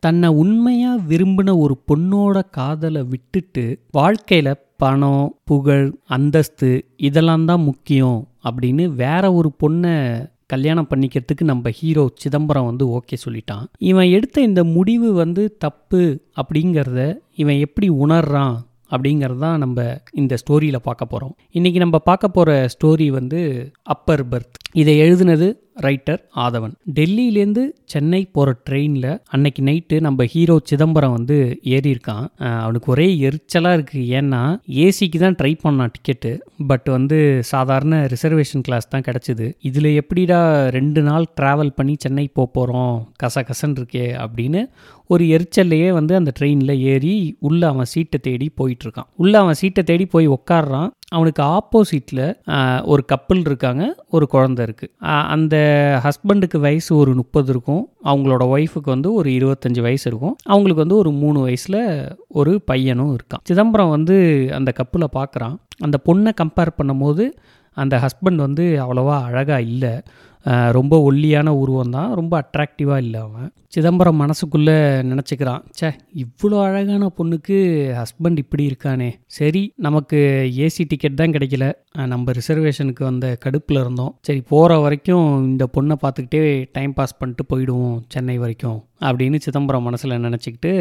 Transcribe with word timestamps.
தன்னை 0.00 0.28
உண்மையாக 0.28 1.02
விரும்பின 1.08 1.58
ஒரு 1.58 1.78
பொண்ணோட 1.88 2.42
காதலை 2.50 3.02
விட்டுட்டு 3.02 3.78
வாழ்க்கையில் 3.90 4.60
பணம் 4.76 5.36
புகழ் 5.44 5.94
அந்தஸ்து 6.06 6.84
இதெல்லாம் 6.96 7.44
தான் 7.44 7.60
முக்கியம் 7.60 8.28
அப்படின்னு 8.44 8.94
வேற 8.94 9.32
ஒரு 9.32 9.52
பொண்ணை 9.62 10.26
கல்யாணம் 10.46 10.86
பண்ணிக்கிறதுக்கு 10.90 11.42
நம்ம 11.42 11.70
ஹீரோ 11.70 12.08
சிதம்பரம் 12.14 12.64
வந்து 12.64 12.86
ஓகே 12.86 13.16
சொல்லிட்டான். 13.24 13.64
இவன் 13.78 14.08
எடுத்த 14.08 14.40
இந்த 14.40 14.64
முடிவு 14.64 15.12
வந்து 15.12 15.56
தப்பு 15.58 16.22
அப்படிங்கிறத 16.36 17.20
இவன் 17.34 17.58
எப்படி 17.58 17.90
உணர்றான் 17.90 18.56
அப்படிங்கிறது 18.90 19.38
தான் 19.38 19.58
நம்ம 19.58 20.00
இந்த 20.12 20.36
ஸ்டோரியில் 20.36 20.76
பார்க்க 20.76 21.04
போகிறோம் 21.04 21.36
இன்றைக்கி 21.52 21.76
நம்ம 21.76 21.98
பார்க்க 21.98 22.28
போகிற 22.28 22.66
ஸ்டோரி 22.66 23.08
வந்து 23.08 23.70
அப்பர் 23.82 24.28
பர்த் 24.28 24.56
இதை 24.72 25.00
எழுதுனது 25.00 25.60
ரைட்டர் 25.86 26.20
ஆதவன். 26.44 26.74
டெல்லியிலேருந்து 26.98 27.64
சென்னை 27.92 28.20
போகிற 28.36 28.54
ட்ரெயினில் 28.66 29.10
அன்னைக்கு 29.34 29.62
நைட்டு 29.68 29.96
நம்ம 30.06 30.26
ஹீரோ 30.34 30.56
சிதம்பரம் 30.70 31.14
வந்து 31.16 31.36
ஏறியிருக்கான். 31.74 32.26
அவனுக்கு 32.64 32.88
ஒரே 32.94 33.06
எரிச்சலாக 33.28 33.78
இருக்குது 33.78 34.06
ஏன்னா 34.20 34.42
ஏசிக்கு 34.84 35.20
தான் 35.24 35.38
ட்ரை 35.40 35.52
பண்ணான் 35.64 35.92
டிக்கெட்டு 35.96 36.32
பட் 36.70 36.88
வந்து 36.96 37.18
சாதாரண 37.52 37.94
ரிசர்வேஷன் 38.14 38.64
கிளாஸ் 38.68 38.92
தான் 38.94 39.06
கிடச்சிது. 39.08 39.48
இதில் 39.70 39.90
எப்படிடா 40.02 40.40
ரெண்டு 40.78 41.02
நாள் 41.08 41.26
ட்ராவல் 41.40 41.76
பண்ணி 41.78 41.96
சென்னை 42.06 42.26
போக 42.38 42.48
போகிறோம் 42.56 42.96
கச 43.22 43.44
கசன் 43.50 43.76
இருக்கே 43.80 44.06
அப்படின்னு 44.24 44.62
ஒரு 45.10 45.24
எரிச்சல்லையே 45.36 45.88
வந்து 45.96 46.12
அந்த 46.18 46.30
ட்ரெயினில் 46.38 46.74
ஏறி 46.90 47.14
உள்ளே 47.48 47.66
அவன் 47.70 47.88
சீட்டை 47.92 48.18
தேடி 48.26 48.46
போயிட்டுருக்கான் 48.60 49.08
உள்ளே 49.22 49.36
அவன் 49.38 49.58
சீட்டை 49.60 49.82
தேடி 49.84 50.04
போய் 50.12 50.26
உட்காடுறான் 50.28 50.90
அவனுக்கு 51.16 51.42
ஆப்போசிட்டில் 51.54 52.24
ஒரு 52.92 53.02
கப்பல் 53.12 53.42
இருக்காங்க 53.48 53.84
ஒரு 54.16 54.26
குழந்தை 54.34 54.64
இருக்குது 54.66 54.92
அந்த 55.34 55.56
ஹஸ்பண்டுக்கு 56.04 56.58
வயசு 56.66 56.90
ஒரு 56.96 57.12
முப்பது 57.20 57.50
இருக்கும். 57.54 57.82
அவங்களோட 58.04 58.42
ஒய்ஃபுக்கு 58.54 58.90
வந்து 58.94 59.10
ஒரு 59.20 59.30
இருபத்தஞ்சி 59.38 59.82
வயசு 59.88 60.06
இருக்கும். 60.10 60.36
அவங்களுக்கு 60.52 60.82
வந்து 60.84 61.00
ஒரு 61.02 61.12
மூணு 61.22 61.40
வயசில் 61.40 61.80
ஒரு 62.40 62.54
பையனும் 62.70 63.12
இருக்கான். 63.16 63.44
சிதம்பரம் 63.50 63.94
வந்து 63.96 64.16
அந்த 64.58 64.72
கப்பலை 64.80 65.08
பார்க்குறான். 65.18 65.56
அந்த 65.86 65.98
பொண்ணை 66.08 66.32
கம்பேர் 66.42 66.76
பண்ணும்போது 66.80 67.26
அந்த 67.76 67.94
ஹஸ்பண்ட் 68.04 68.40
வந்து 68.46 68.64
அவ்வளோவா 68.84 69.16
அழகாக 69.28 69.62
இல்லை. 69.72 69.94
ரொம்ப 70.78 70.94
ஒல்லியான 71.08 71.48
உருவம் 71.62 71.94
தான் 71.96 72.10
ரொம்ப 72.20 72.34
அட்ராக்டிவாக 72.42 73.04
இல்லை 73.04 73.20
அவன். 73.26 73.48
சிதம்பரம் 73.74 74.20
மனசுக்குள்ளே 74.22 74.76
நினச்சிக்கிறான் 75.10 75.64
ச்சே 75.78 75.88
இவ்வளோ 76.22 76.56
அழகான 76.66 77.10
பொண்ணுக்கு 77.18 77.56
ஹஸ்பண்ட் 77.98 78.40
இப்படி 78.42 78.64
இருக்கானே. 78.70 79.10
சரி 79.38 79.62
நமக்கு 79.86 80.18
ஏசி 80.64 80.84
டிக்கெட் 80.92 81.20
தான் 81.20 81.34
கிடைக்கல. 81.36 81.66
நம்ம 82.12 82.32
ரிசர்வேஷனுக்கு 82.38 83.02
வந்த 83.10 83.26
கடுப்பில் 83.44 83.82
இருந்தோம். 83.82 84.12
சரி 84.26 84.40
போகிற 84.52 84.78
வரைக்கும் 84.84 85.28
இந்த 85.50 85.64
பொண்ணை 85.76 85.96
பார்த்துக்கிட்டே 86.04 86.42
டைம் 86.76 86.94
பாஸ் 86.98 87.18
பண்ணிட்டு 87.20 87.44
போயிடுவோம் 87.52 87.98
சென்னை 88.14 88.36
வரைக்கும் 88.44 88.78
அப்படின்னு 89.08 89.36
சிதம்பரம் 89.44 89.86
மனசில் 89.88 90.22
நினச்சிக்கிட்டு 90.24 90.72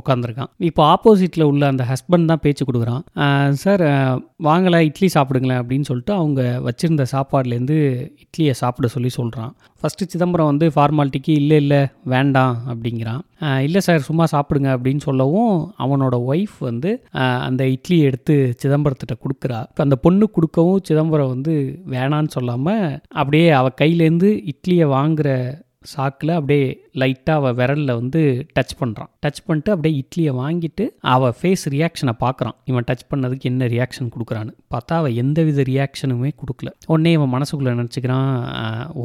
உட்காந்துருக்கான் 0.00 0.50
இப்போ 0.68 0.82
ஆப்போசிட்டில் 0.92 1.48
உள்ள 1.50 1.62
அந்த 1.72 1.84
ஹஸ்பண்ட் 1.92 2.30
தான் 2.32 2.42
பேச்சு 2.44 2.64
கொடுக்குறான். 2.68 3.02
சார் 3.62 3.84
வாங்கலை 4.48 4.80
இட்லி 4.88 5.08
சாப்பிடுங்களேன் 5.16 5.60
அப்படின்னு 5.62 5.88
சொல்லிட்டு 5.90 6.14
அவங்க 6.20 6.42
வச்சுருந்த 6.68 7.06
சாப்பாடுலேருந்து 7.14 7.78
இட்லியை 8.24 8.54
சாப்பிட 8.62 8.88
சொல்லி 8.96 9.12
சொல்கிறான் 9.18 9.52
ஃபஸ்ட்டு 9.80 10.10
சிதம்பரம் 10.12 10.50
வந்து 10.52 10.66
ஃபார்மாலிட்டிக்கு 10.74 11.32
இல்லை 11.40 11.56
இல்லை 11.62 11.80
வேண்டாம் 12.12 12.54
அப்படிங்கிறான். 12.70 13.22
இல்லை 13.66 13.80
சார் 13.86 14.06
சும்மா 14.08 14.24
சாப்பிடுங்க 14.32 14.68
அப்படின்னு 14.76 15.02
சொல்லவும் 15.08 15.56
அவனோட 15.84 16.14
ஒய்ஃப் 16.32 16.56
வந்து 16.68 16.90
அந்த 17.48 17.62
இட்லியை 17.74 18.06
எடுத்து 18.10 18.36
சிதம்பரத்திட்ட 18.62 19.16
கொடுக்குறா. 19.24 19.60
அந்த 19.86 19.98
பொண்ணு 20.06 20.26
கொடுக்கவும் 20.36 20.84
சிதம்பரம் 20.88 21.32
வந்து 21.34 21.54
வேணான்னு 21.94 22.34
சொல்லாமல் 22.36 22.86
அப்படியே 23.20 23.48
அவள் 23.60 23.78
கையிலேருந்து 23.82 24.30
இட்லியை 24.52 24.88
வாங்குகிற 24.96 25.30
சாக்கில் 25.92 26.32
அப்படியே 26.34 26.88
லைட்டாக 26.94 27.36
அவள் 27.38 27.54
விரலில் 27.54 27.94
வந்து 27.94 28.46
டச் 28.58 28.74
பண்ணுறான் 28.80 29.10
டச் 29.22 29.40
பண்ணிட்டு 29.46 29.72
அப்படியே 29.72 29.94
இட்லியை 30.02 30.32
வாங்கிட்டு 30.42 30.84
அவள் 31.00 31.32
ஃபேஸ் 31.42 31.64
ரியாக்ஷனை 31.70 32.14
பார்க்குறான் 32.20 32.56
இவன் 32.64 32.84
டச் 32.90 33.06
பண்ணதுக்கு 33.14 33.40
என்ன 33.40 33.66
ரியாக்ஷன் 33.66 34.10
கொடுக்குறான்னு. 34.14 34.52
பார்த்தா 34.74 34.94
அவள் 35.00 35.14
எந்த 35.14 35.42
வித 35.42 35.62
ரியாக்ஷனுமே 35.62 36.30
கொடுக்கல. 36.42 36.70
உடனே 36.86 37.12
இவன் 37.12 37.32
மனசுக்குள்ளே 37.32 37.74
நினச்சிக்கிறான் 37.80 38.30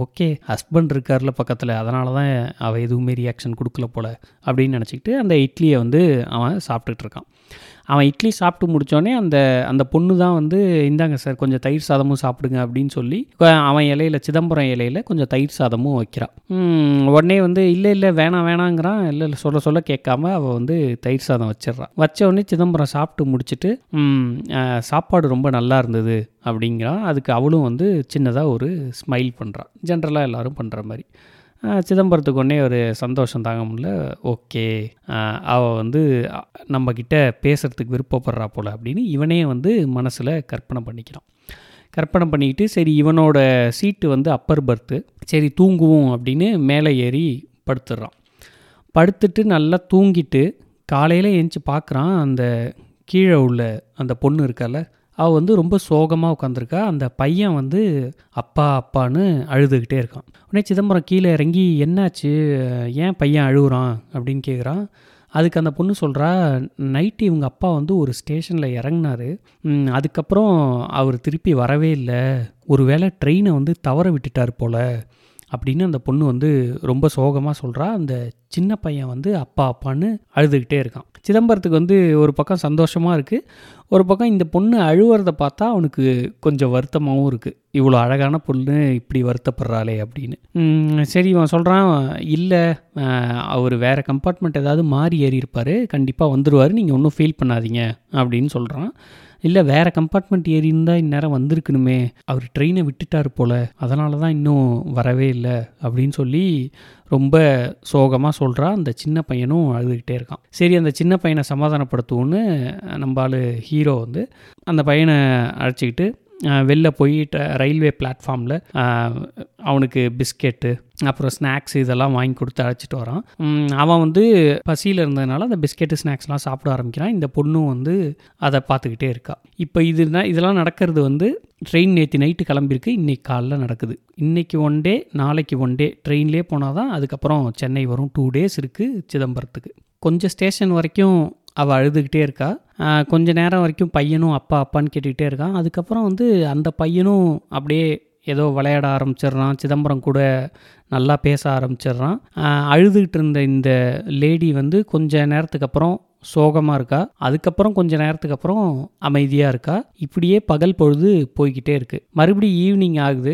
ஓகே 0.04 0.30
ஹஸ்பண்ட் 0.48 0.94
இருக்கார்ல 0.96 1.34
பக்கத்தில் 1.42 1.70
அதனால 1.70 2.14
தான் 2.14 2.54
அவள் 2.58 2.82
எதுவுமே 2.82 3.14
ரியாக்ஷன் 3.14 3.58
கொடுக்கல 3.62 3.84
போல் 3.84 4.18
அப்படின்னு 4.46 4.78
நினச்சிக்கிட்டு 4.78 5.14
அந்த 5.24 5.36
இட்லியை 5.36 5.78
வந்து 5.78 6.28
அவன் 6.28 6.60
சாப்பிட்டுட்டு 6.68 7.06
இருக்கான். 7.06 7.28
அவன் 7.92 8.08
இட்லி 8.10 8.32
சாப்பிட்டு 8.32 8.66
முடித்தோடனே 8.74 9.14
அந்த 9.22 9.38
அந்த 9.70 9.84
பொண்ணு 9.94 10.14
தான் 10.22 10.36
வந்து 10.38 10.58
இந்தாங்க 10.90 11.18
சார் 11.24 11.40
கொஞ்சம் 11.42 11.64
தயிர் 11.66 11.88
சாதமும் 11.88 12.22
சாப்பிடுங்க 12.24 12.58
அப்படின்னு 12.66 12.92
சொல்லி 12.98 13.20
அவன் 13.70 13.88
இலையில 13.94 14.20
சிதம்பரம் 14.28 14.70
இலையில 14.74 15.02
கொஞ்சம் 15.10 15.30
தயிர் 15.34 15.58
சாதமும் 15.58 15.98
வைக்கிறான் 16.00 16.34
உடனே 17.16 17.38
வந்து 17.46 17.64
இல்லை 17.72 17.92
இல்லை 17.96 18.10
வேணாம் 18.20 18.48
வேணாங்கிறான். 18.50 19.02
இல்லை 19.12 19.26
இல்லை 19.28 19.40
சொல்ல 19.44 19.60
சொல்ல 19.66 19.80
கேட்காம 19.90 20.32
அவள் 20.38 20.58
வந்து 20.60 20.76
தயிர் 21.06 21.28
சாதம் 21.28 21.52
வச்சிடுறான் 21.52 21.92
வச்ச 22.04 22.28
உடனே 22.30 22.44
சிதம்பரம் 22.52 22.94
சாப்பிட்டு 22.96 23.26
முடிச்சுட்டு 23.32 23.72
சாப்பாடு 24.90 25.34
ரொம்ப 25.36 25.50
நல்லா 25.58 25.78
இருந்தது. 25.84 26.18
அப்படிங்கிறான். 26.46 27.02
அதுக்கு 27.10 27.32
அவளும் 27.38 27.68
வந்து 27.70 27.88
சின்னதாக 28.14 28.54
ஒரு 28.56 28.70
ஸ்மைல் 29.00 29.32
பண்ணுறான் 29.40 29.70
ஜென்ரலாக 29.90 30.30
எல்லாரும் 30.30 30.58
பண்ணுற 30.60 30.82
மாதிரி. 30.92 31.06
சிதம்பரத்துக்கு 31.64 32.40
உடனே 32.42 32.62
ஒரு 32.62 32.96
சந்தோஷம் 32.96 33.42
தாங்க 33.42 33.64
முடியல. 33.64 34.16
ஓகே. 34.24 34.90
அவள் 35.42 35.76
வந்து 35.76 36.30
நம்மக்கிட்ட 36.68 37.16
பேசுகிறதுக்கு 37.42 37.94
விருப்பப்படுறா 37.96 38.46
போல் 38.46 38.66
அப்படின்னு 38.66 38.98
இவனே 38.98 39.46
வந்து 39.46 39.88
மனசில் 39.88 40.46
கற்பனை 40.46 40.84
பண்ணிக்கிறான். 40.86 41.28
கற்பனை 41.90 42.28
பண்ணிக்கிட்டு 42.28 42.72
சரி 42.72 43.04
இவனோட 43.04 43.68
சீட்டு 43.68 44.10
வந்து 44.10 44.32
அப்பர் 44.32 44.66
பர்த்து 44.66 45.04
சரி 45.26 45.54
தூங்குவோம் 45.62 46.10
அப்படின்னு 46.16 46.58
மேலே 46.58 46.96
ஏறி 46.98 47.50
படுத்துடுறான். 47.68 48.18
படுத்துட்டு 48.96 49.44
நல்லா 49.44 49.78
தூங்கிட்டு 49.94 50.52
காலையில் 50.86 51.32
எழுந்துச்சி 51.36 51.70
பார்க்குறான் 51.70 52.20
அந்த 52.20 52.74
கீழே 53.06 53.34
உள்ள 53.34 53.84
அந்த 53.96 54.14
பொண்ணு 54.14 54.44
இருக்கால 54.48 54.78
அவள் 55.22 55.38
வந்து 55.40 55.54
ரொம்ப 55.62 55.76
சோகமாக 55.90 56.36
உட்காந்துருக்கா 56.36 56.82
அந்த 56.92 57.06
பையன் 57.22 57.58
வந்து 57.60 57.82
அப்பா 58.42 58.68
அப்பான்னு 58.80 59.24
அழுதுகிட்டே 59.54 60.00
இருக்கான். 60.02 60.28
உடனே 60.50 60.64
சிதம்பரம் 60.70 61.08
கீழே 61.12 61.32
இறங்கி 61.32 61.66
என்னாச்சு? 61.86 62.34
ஏன் 63.06 63.18
பையன் 63.22 63.48
அழுகுறான் 63.50 63.94
அப்படின்னு 64.14 64.44
கேட்குறான் 64.48 64.84
அதுக்கு 65.34 65.60
அந்த 65.60 65.72
பொண்ணு 65.72 65.94
சொல்கிறா 66.00 66.30
நைட்டு 66.96 67.28
இவங்க 67.28 67.46
அப்பா 67.46 67.70
வந்து 67.74 67.94
ஒரு 67.98 68.14
ஸ்டேஷனில் 68.14 68.76
இறங்குனாரு. 68.80 69.30
அதுக்கப்புறம் 69.92 70.56
அவர் 71.00 71.24
திருப்பி 71.26 71.52
வரவே 71.62 71.90
இல்லை. 72.00 72.22
ஒருவேளை 72.74 73.08
ட்ரெயினை 73.26 73.52
வந்து 73.58 73.74
தவற 73.82 74.08
விட்டுட்டார் 74.12 74.58
போல். 74.58 74.84
அப்படின்னு 75.54 75.88
அந்த 75.90 76.00
பொண்ணு 76.08 76.24
வந்து 76.26 76.50
ரொம்ப 76.92 77.06
சோகமாக 77.16 77.56
சொல்கிறா 77.62 77.88
அந்த 78.00 78.14
சின்ன 78.56 78.76
பையன் 78.76 79.12
வந்து 79.14 79.30
அப்பா 79.44 79.64
அப்பான்னு 79.72 80.08
அழுதுகிட்டே 80.38 80.78
இருக்கான். 80.84 81.08
சிதம்பரத்துக்கு 81.28 81.80
வந்து 81.80 81.98
ஒரு 82.22 82.32
பக்கம் 82.34 82.62
சந்தோஷமாக 82.66 83.18
இருக்குது 83.18 83.46
ஒரு 83.96 84.04
பக்கம் 84.10 84.32
இந்த 84.32 84.46
பொண்ணு 84.54 84.78
அழுவுறத 84.90 85.32
பார்த்தா 85.42 85.66
அவனுக்கு 85.74 86.04
கொஞ்சம் 86.46 86.72
வருத்தமாகவும் 86.76 87.28
இருக்குது 87.32 87.58
இவ்வளோ 87.80 87.98
அழகான 88.04 88.36
பொண்ணு 88.48 88.76
இப்படி 89.00 89.20
வருத்தப்படுறாளே 89.24 89.96
அப்படின்னு. 90.06 90.38
சரி 91.14 91.30
இவன் 91.34 91.52
சொல்கிறான் 91.54 91.90
இல்லை 92.36 92.64
அவர் 93.56 93.76
வேறு 93.86 94.04
கம்பார்ட்மெண்ட் 94.12 94.62
ஏதாவது 94.62 94.86
மாறி 94.96 95.20
ஏறி 95.28 95.38
இருப்பார் 95.44 95.74
கண்டிப்பாக 95.96 96.34
வந்துடுவார் 96.36 96.78
நீங்கள் 96.80 96.98
ஒன்றும் 96.98 97.18
ஃபீல் 97.18 97.40
பண்ணாதீங்க. 97.42 97.84
அப்படின்னு 98.22 98.52
சொல்கிறான் 98.58 98.90
இல்லை 99.42 99.64
வேறு 99.64 99.92
கம்பார்ட்மெண்ட் 100.00 100.48
ஏறி 100.48 100.68
இருந்தால் 100.68 100.98
இந்நேரம் 100.98 101.36
வந்திருக்கணுமே. 101.38 102.08
அவர் 102.26 102.46
ட்ரெயினை 102.60 102.82
விட்டுட்டார் 102.88 103.30
போல். 103.36 103.68
அதனால 103.76 104.18
தான் 104.18 104.30
இன்னும் 104.30 104.92
வரவே 104.94 105.28
இல்லை 105.28 105.56
அப்படின்னு 105.84 106.10
சொல்லி 106.10 106.72
ரொம்ப 107.08 107.36
சோகமாக 107.82 108.46
சொல்கிறா 108.46 108.68
அந்த 108.72 108.92
சின்ன 108.96 109.22
பையனும் 109.22 109.74
அழுதுகிட்டே 109.76 110.16
இருக்கான். 110.20 110.42
சரி 110.50 110.76
அந்த 110.76 110.90
சின்ன 110.94 111.18
பையனை 111.18 111.44
சமாதானப்படுத்துவோன்னு 111.50 112.42
நம்ம 112.98 113.22
ஆள் 113.22 113.40
ஹீரோ 113.60 113.96
வந்து 114.00 114.30
அந்த 114.64 114.84
பையனை 114.84 115.16
அழைச்சிக்கிட்டு 115.62 116.06
வெளில 116.70 116.88
போய் 117.00 117.18
ரயில்வே 117.62 117.92
பிளாட்ஃபார்மில் 118.00 118.56
அவனுக்கு 119.70 120.02
பிஸ்கெட்டு 120.20 120.72
அப்புறம் 121.10 121.32
ஸ்நாக்ஸ் 121.38 121.76
இதெல்லாம் 121.82 122.16
வாங்கி 122.18 122.36
கொடுத்து 122.40 122.64
அழைச்சிட்டு 122.64 122.98
வரான். 123.02 123.22
அவன் 123.84 124.00
வந்து 124.00 124.24
பசியில் 124.70 125.04
இருந்ததுனால 125.06 125.48
அந்த 125.48 125.58
பிஸ்கெட்டு 125.64 125.96
ஸ்நாக்ஸ்லாம் 126.02 126.44
சாப்பிட 126.46 126.72
ஆரம்பிக்கிறான். 126.76 127.14
இந்த 127.18 127.28
பொண்ணும் 127.38 127.70
வந்து 127.74 127.94
அதை 128.38 128.62
பார்த்துக்கிட்டே 128.70 129.10
இருக்கா. 129.16 129.36
இப்போ 129.56 129.84
இது 129.84 130.06
இதெல்லாம் 130.32 130.60
நடக்கிறது 130.62 131.02
வந்து 131.02 131.30
ட்ரெயின் 131.70 131.96
நேற்று 131.98 132.20
நைட்டு 132.24 132.50
கிளம்பியிருக்கு. 132.50 132.92
இன்றைக்கி 133.02 133.24
காலைல 133.30 133.58
நடக்குது. 133.66 133.96
இன்னைக்கு 134.16 134.62
ஒன் 134.62 134.82
டே 134.82 134.96
நாளைக்கு 135.22 135.58
ஒன் 135.60 135.76
டே 135.76 135.88
ட்ரெயின்லேயே 136.08 136.46
போனால் 136.54 136.74
தான் 136.74 136.92
அதுக்கப்புறம் 136.98 137.52
சென்னை 137.62 137.86
வரும். 137.86 138.12
டூ 138.14 138.30
டேஸ் 138.38 138.58
இருக்குது 138.64 139.02
சிதம்பரத்துக்கு. 139.14 139.72
கொஞ்சம் 140.00 140.32
ஸ்டேஷன் 140.34 140.72
வரைக்கும் 140.78 141.18
அவள் 141.54 141.78
அழுதுகிட்டே 141.80 142.22
இருக்கா. 142.28 142.50
கொஞ்ச 143.08 143.34
நேரம் 143.40 143.64
வரைக்கும் 143.64 143.96
பையனும் 143.98 144.38
அப்பா 144.40 144.58
அப்பான்னு 144.64 144.94
கேட்டுக்கிட்டே 144.94 145.28
இருக்கான் 145.32 145.58
அதுக்கப்புறம் 145.62 146.08
வந்து 146.10 146.28
அந்த 146.54 146.70
பையனும் 146.82 147.28
அப்படியே 147.58 147.88
ஏதோ 148.32 148.44
விளையாட 148.56 148.86
ஆரம்பிச்சிடுறான். 148.96 149.58
சிதம்பரம் 149.62 150.06
கூட 150.08 150.20
நல்லா 150.94 151.16
பேச 151.26 151.44
ஆரம்பிச்சிடுறான். 151.58 152.18
அழுதுகிட்டு 152.74 153.18
இருந்த 153.20 153.42
இந்த 153.52 153.70
லேடி 154.22 154.50
வந்து 154.60 154.80
கொஞ்ச 154.94 155.26
நேரத்துக்கு 155.34 155.68
அப்புறம் 155.70 155.96
சோகமாக 156.32 156.78
இருக்கா. 156.80 157.00
அதுக்கப்புறம் 157.28 157.76
கொஞ்ச 157.78 157.98
நேரத்துக்கு 158.02 158.36
அப்புறம் 158.38 158.66
அமைதியாக 159.08 159.54
இருக்கா. 159.54 159.76
இப்படியே 160.06 160.40
பகல் 160.52 160.78
பொழுது 160.82 161.12
போய்கிட்டே 161.40 161.74
இருக்கு. 161.80 162.00
மறுபடியும் 162.20 162.60
ஈவினிங் 162.66 163.00
ஆகுது. 163.06 163.34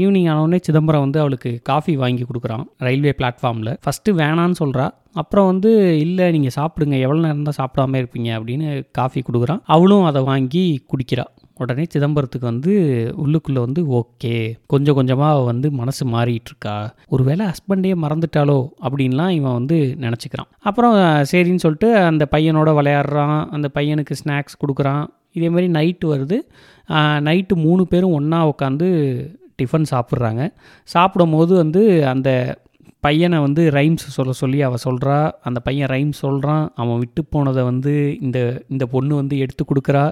ஈவினிங் 0.00 0.28
ஆனவுடனே 0.32 0.60
சிதம்பரம் 0.68 1.04
வந்து 1.06 1.20
அவளுக்கு 1.24 1.52
காஃபி 1.70 1.94
வாங்கி 2.02 2.24
கொடுக்குறான் 2.30 2.64
ரயில்வே 2.86 3.14
பிளாட்ஃபார்மில். 3.20 3.72
ஃபஸ்ட்டு 3.86 4.16
வேணான்னு 4.22 4.60
சொல்கிறா 4.62 4.88
அப்புறம் 5.20 5.46
வந்து 5.46 5.70
இல்லை 5.98 6.30
நீங்கள் 6.30 6.56
சாப்பிடுங்க. 6.56 6.96
எவ்வளோ 7.06 7.20
நேரம் 7.20 7.46
தான் 7.48 7.60
சாப்பிடாம 7.60 7.96
இருப்பீங்க? 8.00 8.30
அப்படின்னு 8.38 8.66
காஃபி 8.90 9.22
கொடுக்குறான். 9.26 9.62
அவளும் 9.64 10.04
அதை 10.04 10.22
வாங்கி 10.22 10.64
குடிக்கிறாள் 10.90 11.32
உடனே 11.62 11.84
சிதம்பரத்துக்கு 11.94 12.46
வந்து 12.50 12.72
உள்ளுக்குள்ளே 13.24 13.60
வந்து 13.66 13.82
ஓகே. 13.98 14.36
கொஞ்சம் 14.66 14.94
கொஞ்சமாக 14.94 15.32
அவள் 15.34 15.44
வந்து 15.44 15.70
மனசு 15.70 16.06
மாறிட்டுருக்கா. 16.06 16.76
ஒருவேளை 17.08 17.46
ஹஸ்பண்டே 17.46 17.92
மறந்துட்டாலோ? 18.04 18.58
அப்படின்லாம் 18.82 19.34
இவன் 19.38 19.58
வந்து 19.58 19.96
நினச்சிக்கிறான். 20.00 20.48
அப்புறம் 20.60 20.94
சரின்னு 21.32 21.62
சொல்லிட்டு 21.64 21.90
அந்த 21.96 22.26
பையனோட 22.30 22.70
விளையாடுறான். 22.78 23.38
அந்த 23.56 23.70
பையனுக்கு 23.74 24.16
ஸ்நாக்ஸ் 24.22 24.58
கொடுக்குறான். 24.62 25.04
இதே 25.32 25.48
மாதிரி 25.48 25.68
நைட்டு 25.78 26.06
வருது. 26.14 26.38
நைட்டு 27.28 27.54
மூணு 27.66 27.86
பேரும் 27.86 28.12
ஒன்றா 28.12 28.40
உட்காந்து 28.48 28.88
டிஃபன் 29.62 29.90
சாப்பிட்றாங்க. 29.90 30.42
சாப்பிடும் 30.94 31.30
போது 31.30 31.52
வந்து 31.54 31.82
அந்த 32.06 32.30
பையனை 33.06 33.38
வந்து 33.46 33.62
ரைம்ஸ் 33.76 34.04
சொல்ல 34.16 34.32
சொல்லி 34.42 34.58
அவள் 34.66 34.84
சொல்கிறா 34.84 35.16
அந்த 35.48 35.58
பையன் 35.66 35.90
ரைம்ஸ் 35.94 36.22
சொல்கிறான் 36.26 36.64
அவன் 36.80 37.00
விட்டு 37.02 37.22
போனதை 37.34 37.62
வந்து 37.70 37.92
இந்த 38.26 38.38
இந்த 38.72 38.84
பொண்ணு 38.94 39.12
வந்து 39.20 39.36
எடுத்து 39.44 39.64
கொடுக்குறா. 39.70 40.04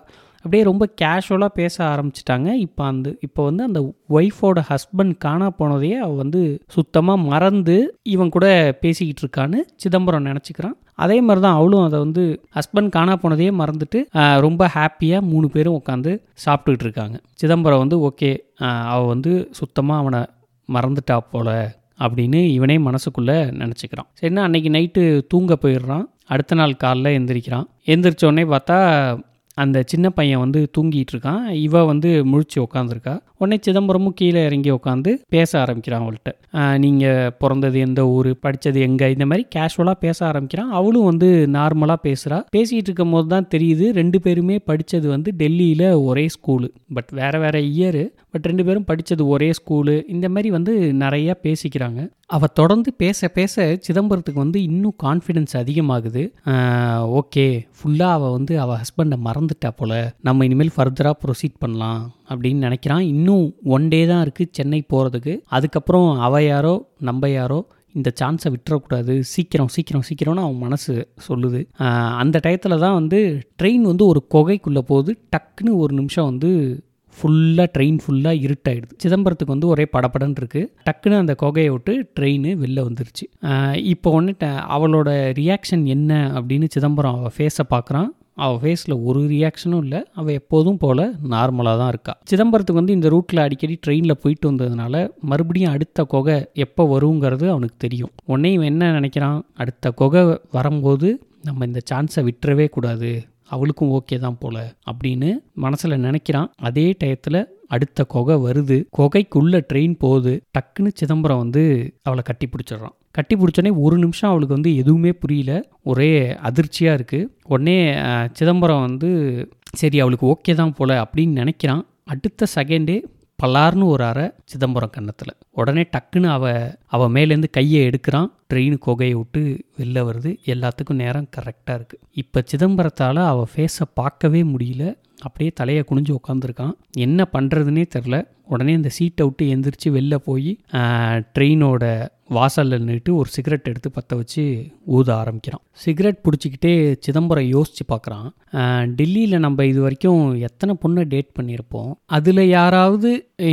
அப்படியே 0.44 0.62
ரொம்ப 0.68 0.84
கேஷுவலாக 1.00 1.52
பேச 1.60 1.76
ஆரம்பிச்சிட்டாங்க. 1.92 2.48
இப்போ 2.66 2.82
அந்த 2.90 3.08
இப்போ 3.26 3.40
வந்து 3.48 3.62
அந்த 3.68 3.80
ஒய்ஃபோட 4.16 4.58
ஹஸ்பண்ட் 4.70 5.14
காணா 5.24 5.48
போனதையே 5.58 5.96
அவள் 6.04 6.20
வந்து 6.22 6.42
சுத்தமாக 6.76 7.24
மறந்து 7.30 7.76
இவன் 8.14 8.32
கூட 8.36 8.46
பேசிக்கிட்டு 8.82 9.22
இருக்கான்னு 9.24 9.58
சிதம்பரம் 9.82 10.28
நினச்சிக்கிறான். 10.30 10.76
அதே 11.04 11.18
மாதிரி 11.26 11.42
தான் 11.46 11.58
அவளும் 11.58 11.84
அதை 11.88 11.98
வந்து 12.06 12.24
ஹஸ்பண்ட் 12.58 12.94
காணா 12.96 13.16
போனதையே 13.24 13.52
மறந்துட்டு 13.60 14.00
ரொம்ப 14.46 14.70
ஹாப்பியாக 14.76 15.28
மூணு 15.32 15.48
பேரும் 15.56 15.78
உட்காந்து 15.80 16.14
சாப்பிட்டுக்கிட்டு 16.44 16.88
இருக்காங்க. 16.88 17.18
சிதம்பரம் 17.42 17.82
வந்து 17.84 17.98
ஓகே 18.08 18.32
அவள் 18.94 19.12
வந்து 19.14 19.34
சுத்தமாக 19.60 20.02
அவனை 20.04 20.22
மறந்துட்டா 20.68 21.18
போல. 21.34 21.50
அப்படின்னு 22.00 22.50
இவனே 22.50 22.78
மனசுக்குள்ளே 22.78 23.50
நினச்சிக்கிறான். 23.52 24.08
சரின்னா 24.20 24.36
அன்னைக்கு 24.36 24.70
நைட்டு 24.70 25.22
தூங்க 25.28 25.58
போயிடுறான். 25.62 26.04
அடுத்த 26.26 26.54
நாள் 26.54 26.76
காலைல 26.84 27.14
எந்திரிக்கிறான். 27.18 27.64
எந்திரிச்சோடனே 27.86 28.56
பார்த்தா 28.56 28.78
அந்த 29.54 29.82
சின்ன 29.86 30.10
பையன் 30.10 30.38
வந்து 30.38 30.70
தூங்கிட்டு 30.78 31.12
இருக்கான். 31.12 31.48
இவ 31.48 31.84
வந்து 31.84 32.24
முழிச்சு 32.24 32.64
உட்காந்துருக்கா 32.70 33.20
உடனே 33.40 33.58
சிதம்பரமும் 33.66 34.16
கீழே 34.20 34.40
இறங்கி 34.48 34.70
உட்காந்து 34.78 35.10
பேச 35.34 35.50
ஆரம்பிக்கிறான் 35.62 36.02
அவள்கிட்ட. 36.04 36.32
நீங்கள் 36.84 37.32
பிறந்தது 37.42 37.78
எந்த 37.86 38.00
ஊர் 38.16 38.30
படித்தது 38.44 38.78
எங்கே? 38.88 39.08
இந்த 39.16 39.26
மாதிரி 39.30 39.46
கேஷுவலாக 39.56 39.98
பேச 40.04 40.18
ஆரம்பிக்கிறான். 40.30 40.70
அவளும் 40.80 41.08
வந்து 41.10 41.30
நார்மலாக 41.56 42.00
பேசுகிறா 42.08 42.38
பேசிகிட்டு 42.56 42.88
இருக்கும் 42.90 43.14
போது 43.16 43.28
தான் 43.34 43.50
தெரியுது 43.54 43.88
ரெண்டு 44.00 44.20
பேருமே 44.26 44.58
படித்தது 44.70 45.06
வந்து 45.14 45.32
டெல்லியில் 45.42 45.86
ஒரே 46.08 46.26
ஸ்கூலு 46.36 46.70
பட் 46.96 47.10
வேறு 47.20 47.40
வேறு 47.44 47.60
இயரு 47.74 48.04
பட் 48.32 48.46
ரெண்டு 48.50 48.64
பேரும் 48.66 48.88
படித்தது 48.90 49.22
ஒரே 49.34 49.50
ஸ்கூலு 49.58 49.94
இந்த 50.14 50.26
மாதிரி 50.34 50.50
வந்து 50.56 50.72
நிறையா 51.04 51.34
பேசிக்கிறாங்க. 51.46 52.00
அவள் 52.36 52.56
தொடர்ந்து 52.58 52.90
பேச 53.02 53.28
பேச 53.36 53.62
சிதம்பரத்துக்கு 53.86 54.44
வந்து 54.44 54.58
இன்னும் 54.68 54.96
கான்ஃபிடென்ஸ் 55.04 55.54
அதிகமாகுது. 55.60 56.22
ஓகே 57.20 57.46
ஃபுல்லாக 57.78 58.16
அவள் 58.18 58.34
வந்து 58.36 58.54
அவள் 58.64 58.80
ஹஸ்பண்டை 58.82 59.16
மறந்துட்டா 59.26 59.70
போல. 59.80 59.92
நம்ம 60.26 60.44
இனிமேல் 60.48 60.76
ஃபர்தராக 60.76 61.16
ப்ரொசீட் 61.24 61.56
பண்ணலாம். 61.64 62.02
அப்படின்னு 62.32 62.64
நினைக்கிறான். 62.66 63.04
இன்னும் 63.12 63.29
இன்னும் 63.30 63.48
ஒன் 63.74 63.84
டே 63.92 63.98
தான் 64.10 64.22
இருக்குது 64.24 64.54
சென்னை 64.56 64.78
போகிறதுக்கு 64.92 65.32
அதுக்கப்புறம் 65.56 66.06
அவ 66.26 66.34
யாரோ 66.52 66.72
நம்ம 67.08 67.28
யாரோ 67.38 67.58
இந்த 67.98 68.08
சான்ஸை 68.20 68.48
விட்டுறக்கூடாது. 68.54 69.14
சீக்கிரம் 69.32 69.70
சீக்கிரம் 69.74 70.04
சீக்கிரம்னு 70.08 70.42
அவன் 70.46 70.60
மனசு 70.64 70.92
சொல்லுது. 71.28 71.60
அந்த 72.22 72.36
டயத்தில் 72.44 72.82
தான் 72.84 72.96
வந்து 72.98 73.18
ட்ரெயின் 73.60 73.84
வந்து 73.90 74.04
ஒரு 74.12 74.20
குகைக்குள்ளே 74.34 74.82
போகுது. 74.90 75.12
டக்குன்னு 75.34 75.72
ஒரு 75.84 75.92
நிமிஷம் 76.00 76.28
வந்து 76.30 76.50
ஃபுல்லாக 77.16 77.68
ட்ரெயின் 77.76 77.98
ஃபுல்லாக 78.02 78.42
இருட்டாயிடுது. 78.46 78.92
சிதம்பரத்துக்கு 79.04 79.54
வந்து 79.54 79.70
ஒரே 79.74 79.86
படபடன்னு 79.94 80.40
இருக்குது 80.42 80.70
டக்குன்னு 80.88 81.22
அந்த 81.22 81.34
குகையை 81.42 81.72
விட்டு 81.74 81.94
ட்ரெயின் 82.18 82.48
வெளில 82.62 82.84
வந்துருச்சு. 82.88 83.26
இப்போ 83.94 84.10
ஒன்று 84.18 84.50
அவளோட 84.76 85.10
ரியாக்ஷன் 85.40 85.84
என்ன 85.96 86.22
அப்படின்னு 86.38 86.68
சிதம்பரம் 86.76 87.18
அவள் 87.18 87.36
ஃபேஸை 87.38 87.66
பார்க்குறான். 87.74 88.10
அவள் 88.44 88.60
ஃபேஸில் 88.62 88.96
ஒரு 89.08 89.20
ரியாக்ஷனும் 89.34 89.82
இல்லை. 89.84 90.00
அவள் 90.12 90.38
எப்போதும் 90.40 90.76
போல் 90.76 91.04
நார்மலாக 91.30 91.78
தான் 91.80 91.88
இருக்கா. 91.88 92.12
சிதம்பரத்துக்கு 92.30 92.80
வந்து 92.80 92.92
இந்த 92.92 93.08
ரூட்டில் 93.14 93.44
அடிக்கடி 93.46 93.78
ட்ரெயினில் 93.86 94.20
போயிட்டு 94.22 94.50
வந்ததுனால 94.50 95.10
மறுபடியும் 95.20 95.72
அடுத்த 95.72 96.04
குகை 96.04 96.36
எப்போ 96.66 96.84
வருங்கிறது 96.94 97.48
அவனுக்கு 97.54 97.76
தெரியும். 97.78 98.12
உடனே 98.26 98.52
இவன் 98.52 98.70
என்ன 98.72 99.00
நினைக்கிறான்? 99.00 99.40
அடுத்த 99.54 99.90
குகை 99.90 100.22
வரும்போது 100.50 101.10
நம்ம 101.42 101.66
இந்த 101.66 101.80
சான்ஸை 101.90 102.22
விட்டுறவே 102.28 102.68
கூடாது. 102.68 103.10
அவளுக்கும் 103.54 103.92
ஓகே 103.92 104.16
தான் 104.18 104.40
போல 104.40 104.56
அப்படின்னு 104.90 105.30
மனசில் 105.54 106.02
நினைக்கிறான். 106.06 106.50
அதே 106.68 106.96
டயத்தில் 107.04 107.40
அடுத்த 107.66 108.04
குகை 108.04 108.36
வருது. 108.36 108.76
கொகைக்குள்ளே 108.98 109.58
ட்ரெயின் 109.72 109.96
போகுது. 109.98 110.32
டக்குன்னு 110.54 110.90
சிதம்பரம் 110.94 111.42
வந்து 111.44 111.62
அவளை 112.02 112.22
கட்டி 112.26 112.46
பிடிச்சிடுறான். 112.46 112.96
கட்டி 113.16 113.34
பிடிச்சோடனே 113.36 113.72
ஒரு 113.84 113.96
நிமிஷம் 113.98 114.30
அவளுக்கு 114.30 114.56
வந்து 114.56 114.72
எதுவுமே 114.82 115.12
புரியல. 115.22 115.52
ஒரே 115.90 116.10
அதிர்ச்சியாக 116.48 116.98
இருக்குது 116.98 117.28
உடனே 117.52 117.78
சிதம்பரம் 118.38 118.84
வந்து 118.88 119.10
சரி 119.80 120.00
அவளுக்கு 120.00 120.26
ஓகே 120.32 120.54
தான் 120.60 120.76
போல 120.78 120.90
அப்படின்னு 121.04 121.40
நினைக்கிறான். 121.42 121.82
அடுத்த 122.12 122.46
செகண்டே 122.54 122.98
பலார்னு 123.38 123.84
ஒரு 123.94 124.04
அறை 124.04 124.24
சிதம்பரம் 124.44 124.94
கன்னத்தில். 124.94 125.34
உடனே 125.60 125.82
டக்குன்னு 125.94 126.28
அவ 126.36 126.44
அவ 126.94 127.08
மேலேருந்து 127.16 127.48
கையை 127.50 127.80
எடுக்கிறான். 127.90 128.28
ட்ரெயின் 128.50 128.76
குகையை 128.86 129.14
விட்டு 129.20 129.42
வெளில 129.78 129.98
வருது. 130.08 130.30
எல்லாத்துக்கும் 130.52 131.00
நேரம் 131.02 131.28
கரெக்டாக 131.36 131.76
இருக்குது 131.78 132.02
இப்போ 132.22 132.42
சிதம்பரத்தால் 132.52 133.20
அவள் 133.32 133.52
ஃபேஸை 133.54 133.86
பார்க்கவே 134.00 134.42
முடியல. 134.52 134.84
அப்படியே 135.26 135.50
தலையை 135.54 135.82
குனிஞ்சு 135.90 136.12
உட்காந்துருக்கான் 136.18 136.74
என்ன 136.98 137.26
பண்ணுறதுனே 137.32 137.84
தெரில. 137.94 138.16
உடனே 138.52 138.72
இந்த 138.72 138.90
சீட்டை 138.96 139.24
விட்டு 139.26 139.44
எந்திரிச்சு 139.54 139.88
வெளில 139.96 140.14
போய் 140.28 140.50
ட்ரெயினோட 141.36 141.84
வாசலில் 142.28 142.80
நின்றுட்டு 142.80 143.12
ஒரு 143.14 143.28
சிகரெட் 143.28 143.68
எடுத்து 143.68 143.90
பற்ற 143.90 144.16
வச்சு 144.16 144.42
ஊத 144.96 145.08
ஆரம்பிக்கிறான். 145.16 145.62
சிகரெட் 145.84 146.20
பிடிச்சிக்கிட்டே 146.24 146.72
சிதம்பரம் 147.06 147.48
யோசித்து 147.48 147.84
பார்க்குறான் 147.92 148.28
டெல்லியில் 148.98 149.38
நம்ம 149.38 149.66
இது 149.66 149.80
வரைக்கும் 149.80 150.20
எத்தனை 150.48 150.74
பொண்ணை 150.84 151.04
டேட் 151.04 151.32
பண்ணியிருப்போம் 151.38 151.90
அதில் 152.18 152.44
யாராவது 152.48 153.10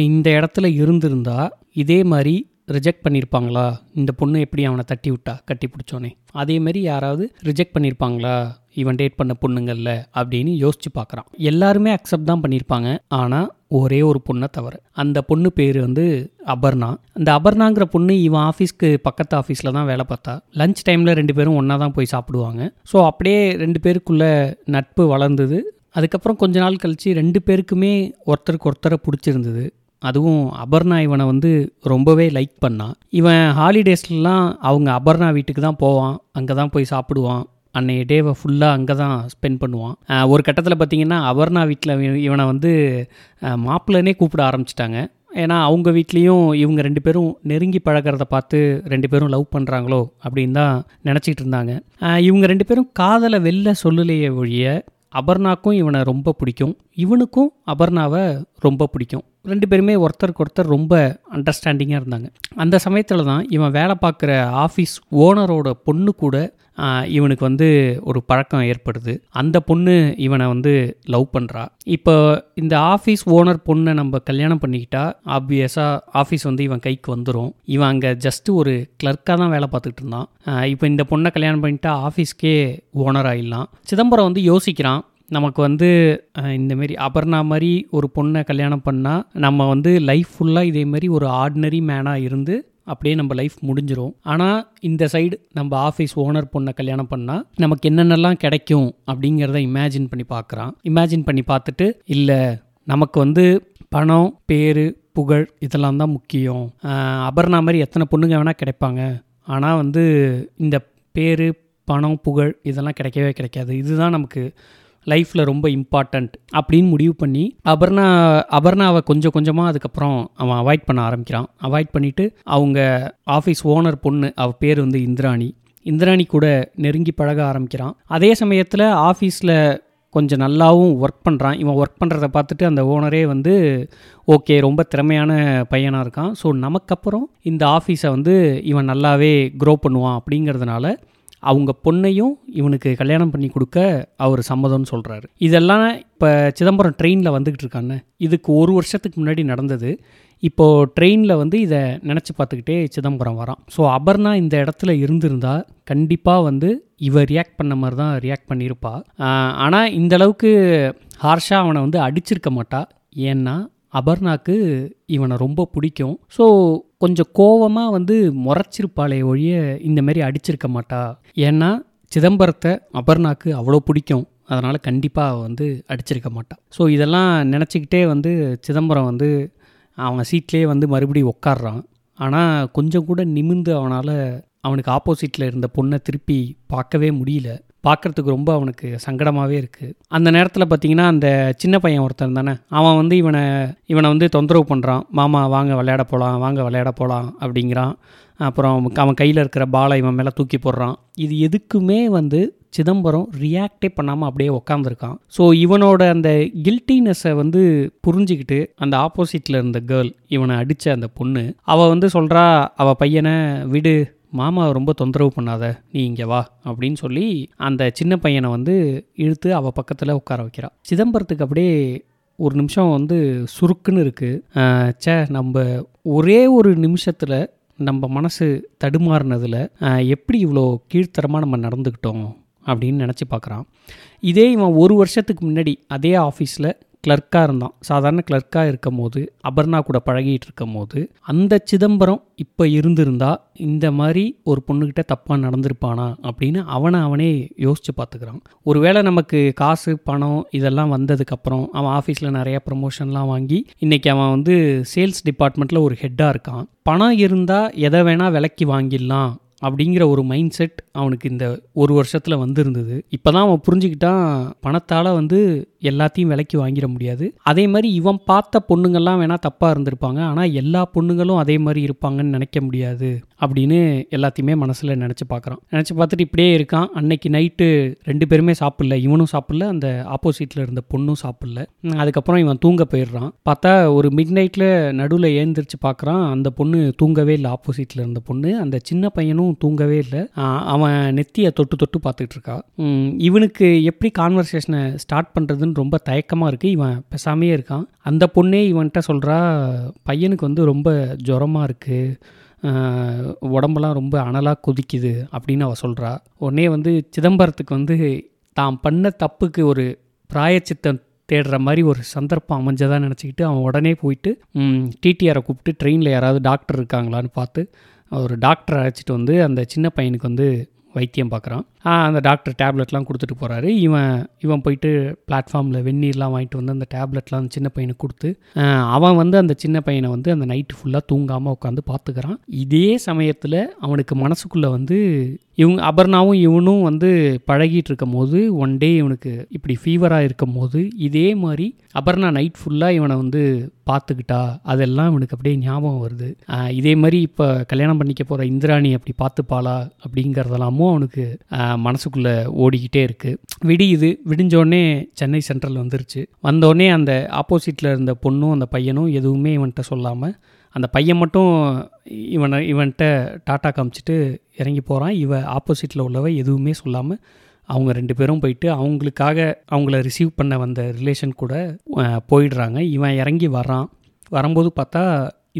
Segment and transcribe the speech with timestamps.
[0.07, 1.39] இந்த இடத்துல இருந்திருந்தா
[1.83, 2.35] இதே மாதிரி
[2.71, 6.09] ரிஜெக்ட் பண்ணியிருப்பாங்களா இந்த பொண்ணு எப்படி அவனை தட்டி விட்டா கட்டி பிடிச்சோன்னே
[6.43, 8.35] அதேமாரி யாராவது ரிஜெக்ட் பண்ணியிருப்பாங்களா
[8.81, 12.89] இவன் டேட் பண்ண பொண்ணுங்கள்ல அப்படின்னு யோசிச்சு பார்க்குறான் எல்லாருமே அக்செப்ட் தான் பண்ணியிருப்பாங்க
[13.19, 13.47] ஆனால்
[13.79, 16.03] ஒரே ஒரு பொண்ணை தவிர அந்த பொண்ணு பேர் வந்து
[16.53, 16.89] அபர்ணா.
[17.13, 20.33] அந்த அபர்ணாங்கிற பொண்ணு இவன் ஆஃபீஸ்க்கு பக்கத்து ஆஃபீஸில் தான் வேலை பார்த்தா.
[20.59, 22.61] லஞ்ச் டைமில் ரெண்டு பேரும் ஒன்றா தான் போய் சாப்பிடுவாங்க.
[22.91, 24.25] ஸோ அப்படியே ரெண்டு பேருக்குள்ள
[24.75, 25.59] நட்பு வளர்ந்தது.
[25.97, 27.93] அதுக்கப்புறம் கொஞ்ச நாள் கழித்து ரெண்டு பேருக்குமே
[28.31, 29.65] ஒருத்தருக்கு ஒருத்தரை பிடிச்சிருந்தது.
[30.03, 31.51] அதுவும் அபர்ணா இவனை வந்து
[31.93, 36.15] ரொம்பவே லைக் பண்ணான் இவன் ஹாலிடேஸ்லாம் அவங்க அபர்ணா வீட்டுக்கு தான் போவான்.
[36.39, 37.43] அங்கே தான் போய் சாப்பிடுவான்.
[37.77, 39.95] அன்னைய டேவை ஃபுல்லாக அங்கே தான் ஸ்பெண்ட் பண்ணுவான்.
[40.31, 41.93] ஒரு கட்டத்தில் பார்த்தீங்கன்னா அபர்ணா வீட்டில்
[42.27, 42.71] இவனை வந்து
[43.65, 44.99] மாப்பிள்ளனே கூப்பிட ஆரம்பிச்சிட்டாங்க.
[45.43, 48.59] ஏன்னா அவங்க வீட்லேயும் இவங்க ரெண்டு பேரும் நெருங்கி பழகிறத பார்த்து
[48.93, 50.75] ரெண்டு பேரும் லவ் பண்ணுறாங்களோ அப்படின்னு தான்
[51.07, 51.73] நினச்சிக்கிட்டு இருந்தாங்க.
[52.27, 54.83] இவங்க ரெண்டு பேரும் காதலை வெளில சொல்லலையே ஒழிய
[55.19, 56.73] அபர்ணாக்கும் இவனை ரொம்ப பிடிக்கும்.
[57.03, 58.23] இவனுக்கும் அபர்ணாவை
[58.65, 59.25] ரொம்ப பிடிக்கும்.
[59.51, 60.93] ரெண்டு பேருமே ஒருத்தருக்கு ஒருத்தர் ரொம்ப
[61.35, 62.27] அண்டர்ஸ்டாண்டிங்காக இருந்தாங்க.
[62.63, 64.31] அந்த சமயத்தில் தான் இவன் வேலை பார்க்குற
[64.65, 66.37] ஆஃபீஸ் ஓனரோட பொண்ணு கூட
[67.17, 67.67] இவனுக்கு வந்து
[68.09, 69.13] ஒரு பழக்கம் ஏற்படுது.
[69.41, 69.93] அந்த பொண்ணு
[70.25, 70.73] இவனை வந்து
[71.13, 71.63] லவ் பண்ணுறா
[71.95, 72.13] இப்போ
[72.61, 75.03] இந்த ஆஃபீஸ் ஓனர் பொண்ணை நம்ம கல்யாணம் பண்ணிக்கிட்டா
[75.37, 78.73] ஆப்வியஸாக ஆஃபீஸ் வந்து இவன் கைக்கு வந்துடும் இவன் அங்கே ஜஸ்ட் ஒரு
[79.03, 80.27] கிளர்க்காக தான் வேலை பார்த்துக்கிட்டு இருந்தான்.
[80.73, 82.55] இப்போ இந்த பொண்ணை கல்யாணம் பண்ணிட்டா ஆஃபீஸ்க்கே
[83.05, 83.69] ஓனர் ஆயிடலாம்.
[83.91, 85.89] சிதம்பரம் வந்து யோசிக்கிறான் நமக்கு வந்து
[86.57, 91.79] இந்தமாரி இந்த அபர்ணா மாதிரி ஒரு பொண்ணை கல்யாணம் பண்ணால் நம்ம வந்து லைஃப் ஃபுல்லாக இதேமாரி ஒரு ஆர்டினரி
[91.89, 97.43] மேனாக இருந்து அப்படியே நம்ம லைஃப் முடிஞ்சிடும் ஆனால் இந்த சைடு நம்ம ஆஃபீஸ் ஓனர் பொண்ணை கல்யாணம் பண்ணால்
[97.55, 102.39] நமக்கு என்னென்னலாம் கிடைக்கும் அப்படிங்கிறத இமேஜின் பண்ணி பார்க்குறான் இமேஜின் பண்ணி பார்த்துட்டு இல்லை
[102.87, 103.45] நமக்கு வந்து
[103.89, 106.65] பணம் பேர் புகழ் இதெல்லாம் தான் முக்கியம்.
[107.27, 109.01] அபர்ணா மாதிரி எத்தனை பொண்ணுங்க வேணால் கிடைப்பாங்க.
[109.43, 110.03] ஆனால் வந்து
[110.55, 110.77] இந்த
[111.15, 111.47] பேர்
[111.87, 113.71] பணம் புகழ் இதெல்லாம் கிடைக்கவே கிடைக்காது.
[113.77, 114.41] இதுதான் நமக்கு
[115.11, 118.07] லைஃப்பில் ரொம்ப இம்பார்ட்டண்ட் அப்படின்னு முடிவு பண்ணி அபர்ணா
[118.57, 121.47] அபர்ணாவை கொஞ்சம் கொஞ்சமாக அதுக்கப்புறம் அவன் அவாய்ட் பண்ண ஆரம்பிக்கிறான்.
[121.67, 122.79] அவாய்ட் பண்ணிவிட்டு அவங்க
[123.37, 125.49] ஆஃபீஸ் ஓனர் பொண்ணு அவள் பேர் வந்து இந்திராணி.
[125.85, 126.45] இந்திராணி கூட
[126.85, 127.93] நெருங்கி பழக ஆரம்பிக்கிறான்.
[128.15, 129.57] அதே சமயத்தில் ஆஃபீஸில்
[130.15, 133.53] கொஞ்சம் நல்லாவும் ஒர்க் பண்ணுறான் இவன் ஒர்க் பண்ணுறத பார்த்துட்டு அந்த ஓனரே வந்து
[134.35, 135.31] ஓகே ரொம்ப திறமையான
[135.71, 136.31] பையனாக இருக்கான்.
[136.41, 138.35] ஸோ நமக்கப்புறம் இந்த ஆஃபீஸை வந்து
[138.71, 140.17] இவன் நல்லாவே க்ரோ பண்ணுவான்.
[140.19, 140.93] அப்படிங்கிறதுனால
[141.43, 143.79] அவங்க பொண்ணையும் இவனுக்கு கல்யாணம் பண்ணி கொடுக்க
[144.25, 146.29] அவர் சம்மதம்னு சொல்கிறாரு இதெல்லாம் இப்போ
[146.59, 149.91] சிதம்பரம் ட்ரெயினில் வந்துக்கிட்டு இருக்கான்னு இதுக்கு ஒரு வருஷத்துக்கு முன்னாடி நடந்தது.
[150.43, 151.79] இப்போது ட்ரெயினில் வந்து இதை
[152.09, 153.59] நினச்சி பார்த்துக்கிட்டே சிதம்பரம் வரான்.
[153.75, 155.53] ஸோ அபர்ணா இந்த இடத்துல இருந்திருந்தா
[155.91, 156.69] கண்டிப்பாக வந்து
[157.07, 158.93] இவர் ரியாக்ட் பண்ண மாதிரி தான் ரியாக்ட் பண்ணியிருப்பா.
[159.65, 160.51] ஆனால் இந்த அளவுக்கு
[161.23, 162.81] ஹார்ஷாக அவனை வந்து அடிச்சிருக்க மாட்டா.
[163.31, 163.55] ஏன்னா
[163.99, 164.55] அபர்ணாக்கு
[165.15, 166.15] இவனை ரொம்ப பிடிக்கும்.
[166.37, 166.45] ஸோ
[167.01, 169.55] கொஞ்சம் கோவமாக வந்து முறைச்சிருப்பாளே ஒழிய
[169.89, 171.01] இந்தமாரி அடிச்சிருக்க மாட்டா.
[171.47, 171.69] ஏன்னா
[172.11, 174.25] சிதம்பரத்தை அபர்ணாக்கு அவ்வளோ பிடிக்கும்.
[174.51, 178.31] அதனால் கண்டிப்பாக வந்து அடிச்சிருக்க மாட்டாள் ஸோ இதெல்லாம் நினச்சிக்கிட்டே வந்து
[178.67, 179.29] சிதம்பரம் வந்து
[179.97, 181.81] அவன் சீட்லேயே வந்து மறுபடியும் உட்காடுறான்
[182.19, 184.13] ஆனால் கொஞ்சம் கூட நிமிந்து அவனால்
[184.61, 186.37] அவனுக்கு ஆப்போசிட்டில் இருந்த பொண்ணை திருப்பி
[186.67, 187.49] பார்க்கவே முடியல.
[187.87, 191.27] பார்க்குறதுக்கு ரொம்ப அவனுக்கு சங்கடமாகவே இருக்குது அந்த நேரத்தில் பார்த்தீங்கன்னா அந்த
[191.63, 193.43] சின்ன பையன் ஒருத்தன் தானே அவன் வந்து இவனை
[193.93, 197.93] இவனை வந்து தொந்தரவு பண்ணுறான் மாமா வாங்க விளையாட போகலாம் வாங்க விளையாட போகலாம் அப்படிங்கிறான்.
[198.39, 200.95] அப்புறம் அவன் கையில் இருக்கிற பாலை இவன் மேலே தூக்கி போடுறான்.
[201.23, 202.39] இது எதுக்குமே வந்து
[202.75, 205.15] சிதம்பரம் ரியாக்டே பண்ணாமல் அப்படியே உக்காந்துருக்கான்.
[205.35, 206.29] ஸோ இவனோட அந்த
[206.65, 207.61] கில்ட்டினஸை வந்து
[208.07, 212.45] புரிஞ்சுக்கிட்டு அந்த ஆப்போசிட்டில் இருந்த கேர்ள் இவனை அடித்த அந்த பொண்ணு அவள் வந்து சொல்கிறா
[212.83, 213.35] அவள் பையனை
[213.73, 213.95] விடு
[214.31, 219.71] மாமா ரொம்ப தொந்தரவு பண்ணாத நீ இங்கே வா அப்படின்னு சொல்லி அந்த சின்ன பையனை வந்து இழுத்து அவள்
[219.73, 220.69] பக்கத்தில் உட்கார வைக்கிறா.
[220.89, 222.05] சிதம்பரத்துக்கு அப்படியே
[222.35, 230.77] ஒரு நிமிஷம் வந்து சுருக்குன்னு இருக்குது சே நம்ம ஒரே ஒரு நிமிஷத்தில் நம்ம மனசு தடுமாறினதில் எப்படி இவ்வளோ
[230.93, 232.35] கீழ்த்தரமாக நம்ம நடந்துக்கிட்டோம்?
[232.65, 233.61] அப்படின்னு நினச்சி பார்க்குறான்
[234.19, 236.69] இதே இவன் ஒரு வருஷத்துக்கு முன்னாடி அதே ஆஃபீஸில்
[237.03, 237.73] கிளர்க்காக இருந்தான்.
[237.79, 244.23] சாதாரண கிளர்க்காக இருக்கும் போது அபர்ணா கூட பழகிட்டு இருக்கும் போது அந்த சிதம்பரம் இப்போ இருந்திருந்தா இந்த மாதிரி
[244.43, 251.65] ஒரு பொண்ணுக்கிட்ட தப்பாக நடந்திருப்பானா அப்படின்னு அவனை அவனே யோசித்து பார்த்துக்கிறான் ஒருவேளை நமக்கு காசு பணம் இதெல்லாம் வந்ததுக்கப்புறம்
[251.71, 256.63] அவன் ஆஃபீஸில் நிறையா ப்ரமோஷன்லாம் வாங்கி இன்றைக்கி அவன் வந்து சேல்ஸ் டிபார்ட்மெண்ட்டில் ஒரு ஹெட்டாக இருக்கான்.
[256.83, 259.33] பணம் இருந்தால் எதை வேணால் விலைக்கு வாங்கிடலாம்
[259.65, 262.95] அப்படிங்கிற ஒரு மைண்ட் செட் அவனுக்கு இந்த ஒரு வருஷத்தில் வந்திருந்தது.
[263.09, 265.39] இப்போ தான் அவன் புரிஞ்சுக்கிட்டான் பணத்தால் வந்து
[265.81, 267.25] எல்லாத்தையும் விலைக்கு வாங்கிட முடியாது.
[267.43, 270.19] அதே மாதிரி இவன் பார்த்த பொண்ணுங்கள்லாம் வேணால் தப்பாக இருந்திருப்பாங்க.
[270.19, 273.09] ஆனால் எல்லா பொண்ணுங்களும் அதே மாதிரி இருப்பாங்கன்னு நினைக்க முடியாது
[273.45, 273.79] அப்படின்னு
[274.17, 276.87] எல்லாத்தையுமே மனசில் நினச்சி பார்க்குறான் நினச்சி பார்த்துட்டு இப்படியே இருக்கான்.
[276.99, 277.67] அன்னைக்கு நைட்டு
[278.03, 278.95] ரெண்டு பேருமே சாப்பிடல.
[278.95, 279.67] இவனும் சாப்பிடல.
[279.67, 281.65] அந்த ஆப்போசிட்டில் இருந்த பொண்ணும் சாப்பிடல.
[281.95, 283.29] அதுக்கப்புறம் இவன் தூங்க போயிடுறான்.
[283.49, 287.51] பார்த்தா ஒரு மிட் நைட்டில் நடுவில் ஏந்திரிச்சு பார்க்குறான் அந்த பொண்ணு தூங்கவே இல்லை.
[287.51, 288.51] ஆப்போசிட்டில் இருந்த பொண்ணு.
[288.59, 290.21] அந்த சின்ன பையனும் தூங்கவே இல்லை.
[290.73, 292.55] அவன் நெத்தியை தொட்டு தொட்டு பார்த்துட்டு இருக்கா.
[293.27, 297.85] இவனுக்கு எப்படி கான்வர்சேஷனை ஸ்டார்ட் பண்ணுறதுன்னு ரொம்ப தயக்கமாக இருக்குது இவன் பெசாமே இருக்கான்.
[298.11, 299.37] அந்த பொண்ணே இவன்கிட்ட சொல்கிறா
[300.09, 300.89] பையனுக்கு வந்து ரொம்ப
[301.29, 302.01] ஜுரமாக இருக்குது
[303.55, 305.11] உடம்பெல்லாம் ரொம்ப அனலாக கொதிக்குது.
[305.35, 306.11] அப்படின்னு அவள் சொல்கிறா
[306.43, 307.97] உடனே வந்து சிதம்பரத்துக்கு வந்து
[308.57, 309.85] தான் பண்ண தப்புக்கு ஒரு
[310.29, 314.31] பிராயச்சித்தம் தேடுற மாதிரி ஒரு சந்தர்ப்பம் அமைஞ்சதாக நினச்சிக்கிட்டு அவன் உடனே போயிட்டு
[315.03, 317.61] டிடிஆரை கூப்பிட்டு ட்ரெயினில் யாராவது டாக்டர் இருக்காங்களான்னு பார்த்து
[318.09, 321.65] ஒரு டாக்டரை அழைச்சிட்டு வந்து அந்த சின்ன பையனுக்கு வந்து வைத்தியம் பார்க்குறான்.
[321.85, 324.89] அந்த டாக்டர் டேப்லெட்லாம் கொடுத்துட்டு போகிறாரு இவன் இவன் போயிட்டு
[325.27, 328.29] பிளாட்ஃபார்மில் வெந்நீர்லாம் வாங்கிட்டு வந்து அந்த டேப்லெட்லாம் அந்த சின்ன பையனுக்கு கொடுத்து
[328.95, 332.39] அவன் வந்து அந்த சின்ன பையனை வந்து அந்த நைட்டு ஃபுல்லாக தூங்காமல் உட்காந்து பார்த்துக்கிறான்.
[332.63, 334.99] இதே சமயத்தில் அவனுக்கு மனசுக்குள்ளே வந்து
[335.61, 337.09] இவங்க அபர்ணாவும் இவனும் வந்து
[337.49, 341.67] பழகிட்டு இருக்கும் போது ஒன் டே இவனுக்கு இப்படி ஃபீவராக இருக்கும் போது இதே மாதிரி
[341.99, 343.41] அபர்ணா நைட் ஃபுல்லாக இவனை வந்து
[343.89, 344.39] பார்த்துக்கிட்டா
[344.71, 346.29] அதெல்லாம் இவனுக்கு அப்படியே ஞாபகம் வருது.
[346.79, 351.25] இதே மாதிரி இப்போ கல்யாணம் பண்ணிக்க போகிற இந்திராணி அப்படி பார்த்துப்பாளா அப்படிங்கிறதெல்லாமும் அவனுக்கு
[351.85, 353.37] மனசுக்குள்ளே ஓடிக்கிட்டே இருக்குது
[353.69, 354.83] விடியுது விடிஞ்சோடனே
[355.19, 356.21] சென்னை சென்ட்ரல் வந்துருச்சு.
[356.47, 360.35] வந்தோடனே அந்த ஆப்போசிட்டில் இருந்த பொண்ணும் அந்த பையனும் எதுவுமே இவன்கிட்ட சொல்லாமல்
[360.75, 361.51] அந்த பையன் மட்டும்
[362.35, 363.05] இவனை இவன்கிட்ட
[363.49, 364.15] டாட்டா காமிச்சிட்டு
[364.61, 367.21] இறங்கி போகிறான் இவ ஆப்போசிட்டில் உள்ளவ எதுவுமே சொல்லாமல்
[367.69, 369.37] அவங்க ரெண்டு பேரும் போயிட்டு அவங்களுக்காக
[369.73, 371.53] அவங்கள ரிசீவ் பண்ண வந்த ரிலேஷன் கூட
[372.31, 372.77] போயிடுறாங்க.
[372.95, 373.87] இவன் இறங்கி வரான்.
[374.35, 375.01] வரும்போது பார்த்தா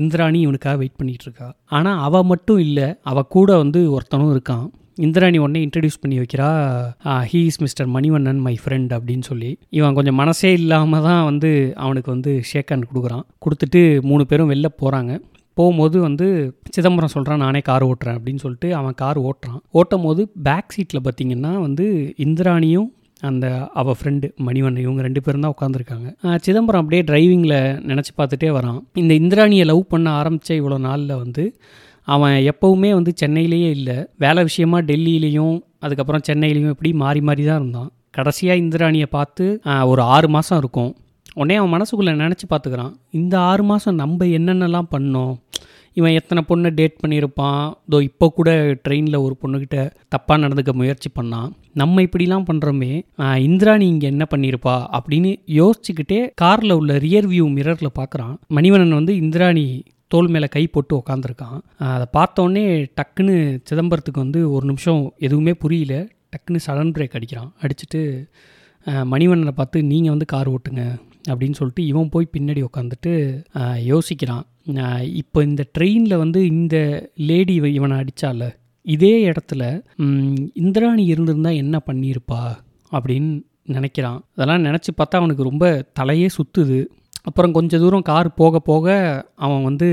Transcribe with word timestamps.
இந்திராணி 0.02 0.40
இவனுக்காக 0.46 0.78
வெயிட் 0.82 1.00
பண்ணிகிட்ருக்கா 1.00 1.48
ஆனால் 1.78 2.02
அவள் 2.08 2.28
மட்டும் 2.32 2.60
இல்லை 2.66 2.88
அவள் 3.12 3.32
கூட 3.36 3.50
வந்து 3.64 3.80
ஒருத்தனும் 3.96 4.34
இருக்கான். 4.36 4.66
இந்திராணி 5.06 5.38
உடனே 5.44 5.60
இன்ட்ரடியூஸ் 5.66 6.00
பண்ணி 6.04 6.18
வைக்கிறா. 6.22 6.50
He 7.32 7.40
is 7.50 7.60
mister 7.64 7.88
Manivannan 7.96 8.40
my 8.46 8.54
friend 8.62 8.92
அப்படின்னு 8.98 9.26
சொல்லி. 9.30 9.52
இவன் 9.78 9.98
கொஞ்சம் 9.98 10.20
மனசே 10.22 10.52
இல்லாமல் 10.60 11.06
தான் 11.08 11.24
வந்து 11.30 11.52
அவனுக்கு 11.86 12.10
வந்து 12.16 12.32
ஷேக் 12.52 12.72
ஹேண்ட் 12.74 12.90
கொடுக்குறான். 12.92 13.26
கொடுத்துட்டு 13.46 13.82
மூணு 14.10 14.26
பேரும் 14.32 14.52
வெளில 14.54 14.70
போகிறாங்க 14.82 15.14
போகும்போது 15.58 15.98
வந்து 16.08 16.26
சிதம்பரம் 16.76 17.14
சொல்கிறான் 17.14 17.44
நானே 17.46 17.62
கார் 17.70 17.86
ஓட்டுறேன் 17.90 18.18
அப்படின்னு 18.18 18.44
சொல்லிட்டு 18.44 18.70
அவன் 18.80 19.00
கார் 19.02 19.20
ஓட்டுறான். 19.28 19.62
ஓட்டும் 19.80 20.06
போது 20.08 20.22
பேக் 20.48 20.74
சீட்டில் 20.76 21.06
பார்த்தீங்கன்னா 21.06 21.54
வந்து 21.68 21.86
இந்திராணியும் 22.26 22.90
அந்த 23.30 23.46
அவள் 23.82 23.98
ஃப்ரெண்டு 24.00 24.28
மணிவண்ணன் 24.48 24.84
இவங்க 24.86 25.02
ரெண்டு 25.06 25.22
பேரும் 25.26 25.46
தான் 25.46 25.56
உட்காந்துருக்காங்க 25.56 26.38
சிதம்பரம் 26.46 26.82
அப்படியே 26.84 27.04
டிரைவிங்கில் 27.10 27.58
நினச்சி 27.92 28.12
பார்த்துட்டே 28.20 28.50
வரான். 28.58 28.80
இந்த 29.02 29.14
இந்திராணியை 29.22 29.66
லவ் 29.72 29.84
பண்ண 29.94 30.08
ஆரம்பித்த 30.20 30.60
இவ்வளோ 30.62 30.78
நாளில் 30.88 31.22
வந்து 31.24 31.46
அவன் 32.14 32.36
எப்போவுமே 32.52 32.90
வந்து 32.98 33.12
சென்னையிலேயே 33.22 33.70
இல்லை. 33.78 33.98
வேலை 34.24 34.42
விஷயமா 34.50 34.80
டெல்லியிலையும் 34.90 35.56
அதுக்கப்புறம் 35.86 36.26
சென்னையிலையும் 36.30 36.74
இப்படி 36.76 36.92
மாறி 37.04 37.22
மாறி 37.30 37.44
தான் 37.48 37.60
இருந்தான். 37.62 37.90
கடைசியாக 38.18 38.62
இந்திராணியை 38.64 39.08
பார்த்து 39.18 39.46
ஒரு 39.92 40.02
ஆறு 40.16 40.28
மாதம் 40.36 40.60
இருக்கும். 40.62 40.92
உடனே 41.40 41.56
அவன் 41.60 41.74
மனசுக்குள்ளே 41.76 42.14
நினச்சி 42.24 42.46
பார்த்துக்கிறான். 42.52 42.94
இந்த 43.20 43.36
ஆறு 43.50 43.64
மாதம் 43.72 44.00
நம்ம 44.04 44.26
என்னென்னலாம் 44.38 44.90
பண்ணோம்? 44.94 45.34
இவன் 46.00 46.16
எத்தனை 46.20 46.42
பொண்ணை 46.50 46.70
டேட் 46.80 46.96
பண்ணியிருப்பான்? 47.04 47.62
இதோ 47.88 47.98
இப்போ 48.08 48.26
கூட 48.38 48.50
ட்ரெயினில் 48.86 49.24
ஒரு 49.26 49.36
பொண்ணுக்கிட்ட 49.42 49.78
தப்பாக 50.14 50.38
நடந்துக்க 50.44 50.74
முயற்சி 50.82 51.10
பண்ணான். 51.20 51.50
நம்ம 51.82 52.02
இப்படிலாம் 52.08 52.48
பண்ணுறோமே 52.50 52.92
இந்திராணி 53.48 53.86
இங்கே 53.94 54.08
என்ன 54.14 54.26
பண்ணியிருப்பா? 54.34 54.76
அப்படின்னு 54.98 55.32
யோசிச்சுக்கிட்டே 55.60 56.20
காரில் 56.44 56.78
உள்ள 56.80 56.98
ரியர் 57.06 57.30
வியூ 57.34 57.48
மிரரில் 57.58 57.98
பார்க்குறான். 58.00 58.36
மணிவண்ணன் 58.58 59.00
வந்து 59.00 59.16
இந்திராணி 59.24 59.66
தோல் 60.12 60.30
மேலே 60.34 60.48
கை 60.56 60.64
போட்டு 60.68 60.94
உக்காந்துருக்கான். 61.00 61.58
அதை 61.94 62.06
பார்த்தோன்னே 62.18 62.64
டக்குன்னு 63.00 63.36
சிதம்பரத்துக்கு 63.70 64.24
வந்து 64.26 64.42
ஒரு 64.56 64.66
நிமிஷம் 64.66 65.02
எதுவுமே 65.28 65.54
புரியல. 65.64 65.96
டக்குன்னு 66.34 66.66
சடன் 66.68 66.94
பிரேக் 66.96 67.18
அடிக்கிறான். 67.18 67.52
அடிச்சுட்டு 67.64 68.02
மணிவண்ணனை 69.12 69.54
பார்த்து 69.56 69.78
நீங்கள் 69.92 70.14
வந்து 70.14 70.28
கார் 70.34 70.50
ஓட்டுங்க 70.54 70.84
அப்படின்னு 71.32 71.58
சொல்லிட்டு 71.60 71.84
இவன் 71.92 72.12
போய் 72.14 72.34
பின்னாடி 72.36 72.62
உட்காந்துட்டு 72.68 73.14
யோசிக்கிறான். 73.92 74.46
இப்போ 75.22 75.40
இந்த 75.50 75.64
ட்ரெயினில் 75.78 76.22
வந்து 76.24 76.40
இந்த 76.54 76.78
லேடி 77.30 77.56
இவனை 77.78 77.98
அடித்தால 78.02 78.50
இதே 78.86 79.14
இடத்துல 79.30 79.64
இந்திராணி 80.64 81.04
இருந்திருந்தா 81.14 81.52
என்ன 81.64 81.82
பண்ணியிருப்பா 81.88 82.42
அப்படின்னு 82.92 83.32
நினைக்கிறான். 83.76 84.20
அதெல்லாம் 84.36 84.66
நினச்சி 84.68 84.92
பார்த்தா 85.00 85.20
அவனுக்கு 85.22 85.50
ரொம்ப 85.50 85.66
தலையே 86.00 86.28
சுற்றுது 86.38 86.80
அப்புறம் 87.28 87.52
கொஞ்ச 87.52 87.78
தூரம் 87.78 88.08
கார் 88.10 88.30
போக 88.34 88.60
போக 88.60 88.88
அவன் 89.36 89.64
வந்து 89.64 89.90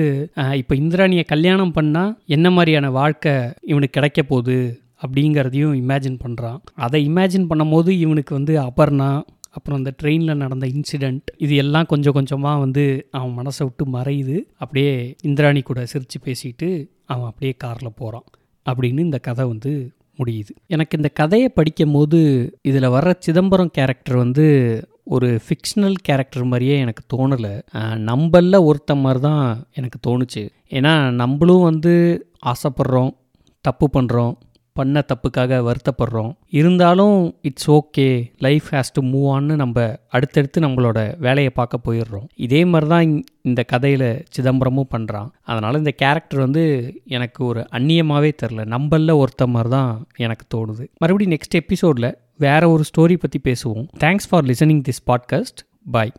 இப்போ 0.61 0.75
இந்திராணியை 0.75 1.25
கல்யாணம் 1.25 1.77
பண்ணால் 1.77 2.13
என்ன 2.27 2.51
மாதிரியான 2.51 2.91
வாழ்க்கை 2.91 3.35
இவனுக்கு 3.63 3.97
கிடைக்க 3.99 4.23
போகுது 4.23 4.59
அப்படிங்கிறதையும் 5.03 5.79
இமேஜின் 5.83 6.19
பண்ணுறான் 6.25 6.61
அதை 6.75 7.01
இமேஜின் 7.09 7.49
பண்ணும்போது 7.51 7.91
இவனுக்கு 8.05 8.35
வந்து 8.35 8.55
அபர்ணா 8.61 9.11
அப்புறம் 9.51 9.79
அந்த 9.79 9.91
ட்ரெயினில் 10.03 10.41
நடந்த 10.43 10.67
இன்சிடெண்ட் 10.67 11.27
இது 11.37 11.55
எல்லாம் 11.57 11.87
கொஞ்சம் 11.87 12.13
கொஞ்சமாக 12.13 12.59
வந்து 12.59 12.85
அவன் 13.11 13.35
மனசை 13.39 13.63
விட்டு 13.63 13.85
மறையுது. 13.93 14.37
அப்படியே 14.57 14.95
இந்திராணி 15.23 15.61
கூட 15.63 15.81
சிரித்து 15.87 16.19
பேசிட்டு 16.25 16.69
அவன் 17.07 17.29
அப்படியே 17.29 17.55
காரில் 17.65 17.97
போகிறான் 17.97 18.27
அப்படின்னு 18.67 19.07
இந்த 19.09 19.19
கதை 19.19 19.45
வந்து 19.47 19.73
முடியுது. 20.19 20.53
எனக்கு 20.67 20.97
இந்த 20.97 21.11
கதையை 21.21 21.49
படிக்கும் 21.49 21.93
போது 21.93 22.21
இதில் 22.63 22.95
வர்ற 22.97 23.13
சிதம்பரம் 23.19 23.73
கேரக்டர் 23.73 24.17
வந்து 24.17 24.47
ஒரு 25.05 25.29
ஃபிக்ஷனல் 25.47 25.97
கேரக்டர் 26.03 26.45
மாதிரியே 26.45 26.77
எனக்கு 26.79 27.03
தோணலை. 27.15 27.53
நம்மளில் 28.09 28.65
ஒருத்த 28.69 28.93
மாதிரி 29.01 29.21
தான் 29.21 29.67
எனக்கு 29.75 29.99
தோணுச்சு. 30.07 30.43
ஏன்னா 30.71 31.11
நம்மளும் 31.11 31.63
வந்து 31.63 31.93
ஆசைப்படுறோம் 32.47 33.13
தப்பு 33.65 33.87
பண்ணுறோம் 33.95 34.35
பண்ண 34.75 35.03
தப்புக்காக 35.11 35.59
வருத்தப்படுறோம். 35.69 36.33
இருந்தாலும் 36.51 37.17
it's 37.43 37.71
okay 37.71 38.07
life 38.39 38.67
has 38.71 38.93
to 38.93 39.03
move 39.03 39.27
ஆன்னு 39.37 39.55
நம்ம 39.55 39.97
அடுத்தடுத்து 40.09 40.61
நம்மளோட 40.61 40.99
வேலையை 41.19 41.53
பார்க்க 41.55 41.81
போயிடுறோம். 41.87 42.27
இதே 42.47 42.65
மாதிரி 42.65 42.91
தான் 42.91 43.13
இந்த 43.43 43.63
கதையில் 43.63 44.07
சிதம்பரமும் 44.37 44.91
பண்ணுறான் 44.97 45.31
அதனால் 45.43 45.81
இந்த 45.83 45.91
கேரக்டர் 45.91 46.45
வந்து 46.47 46.65
எனக்கு 47.19 47.45
ஒரு 47.45 47.63
அந்நியமாகவே 47.73 48.33
தெரில 48.43 48.65
நம்மளில் 48.75 49.21
ஒருத்த 49.23 49.47
மாதிரி 49.47 49.73
தான் 49.77 49.93
எனக்கு 50.17 50.47
தோணுது. 50.55 50.87
மறுபடியும் 50.99 51.35
நெக்ஸ்ட் 51.37 51.61
எபிசோடில் 51.63 52.11
வேற 52.37 52.63
ஒரு 52.71 52.85
ஸ்டோரி 52.91 53.17
பற்றி 53.17 53.41
பேசுவோம். 53.45 53.87
Thanks 54.01 54.29
for 54.31 54.45
listening 54.45 54.83
this 54.89 55.05
podcast 55.07 55.63
bye 55.91 56.15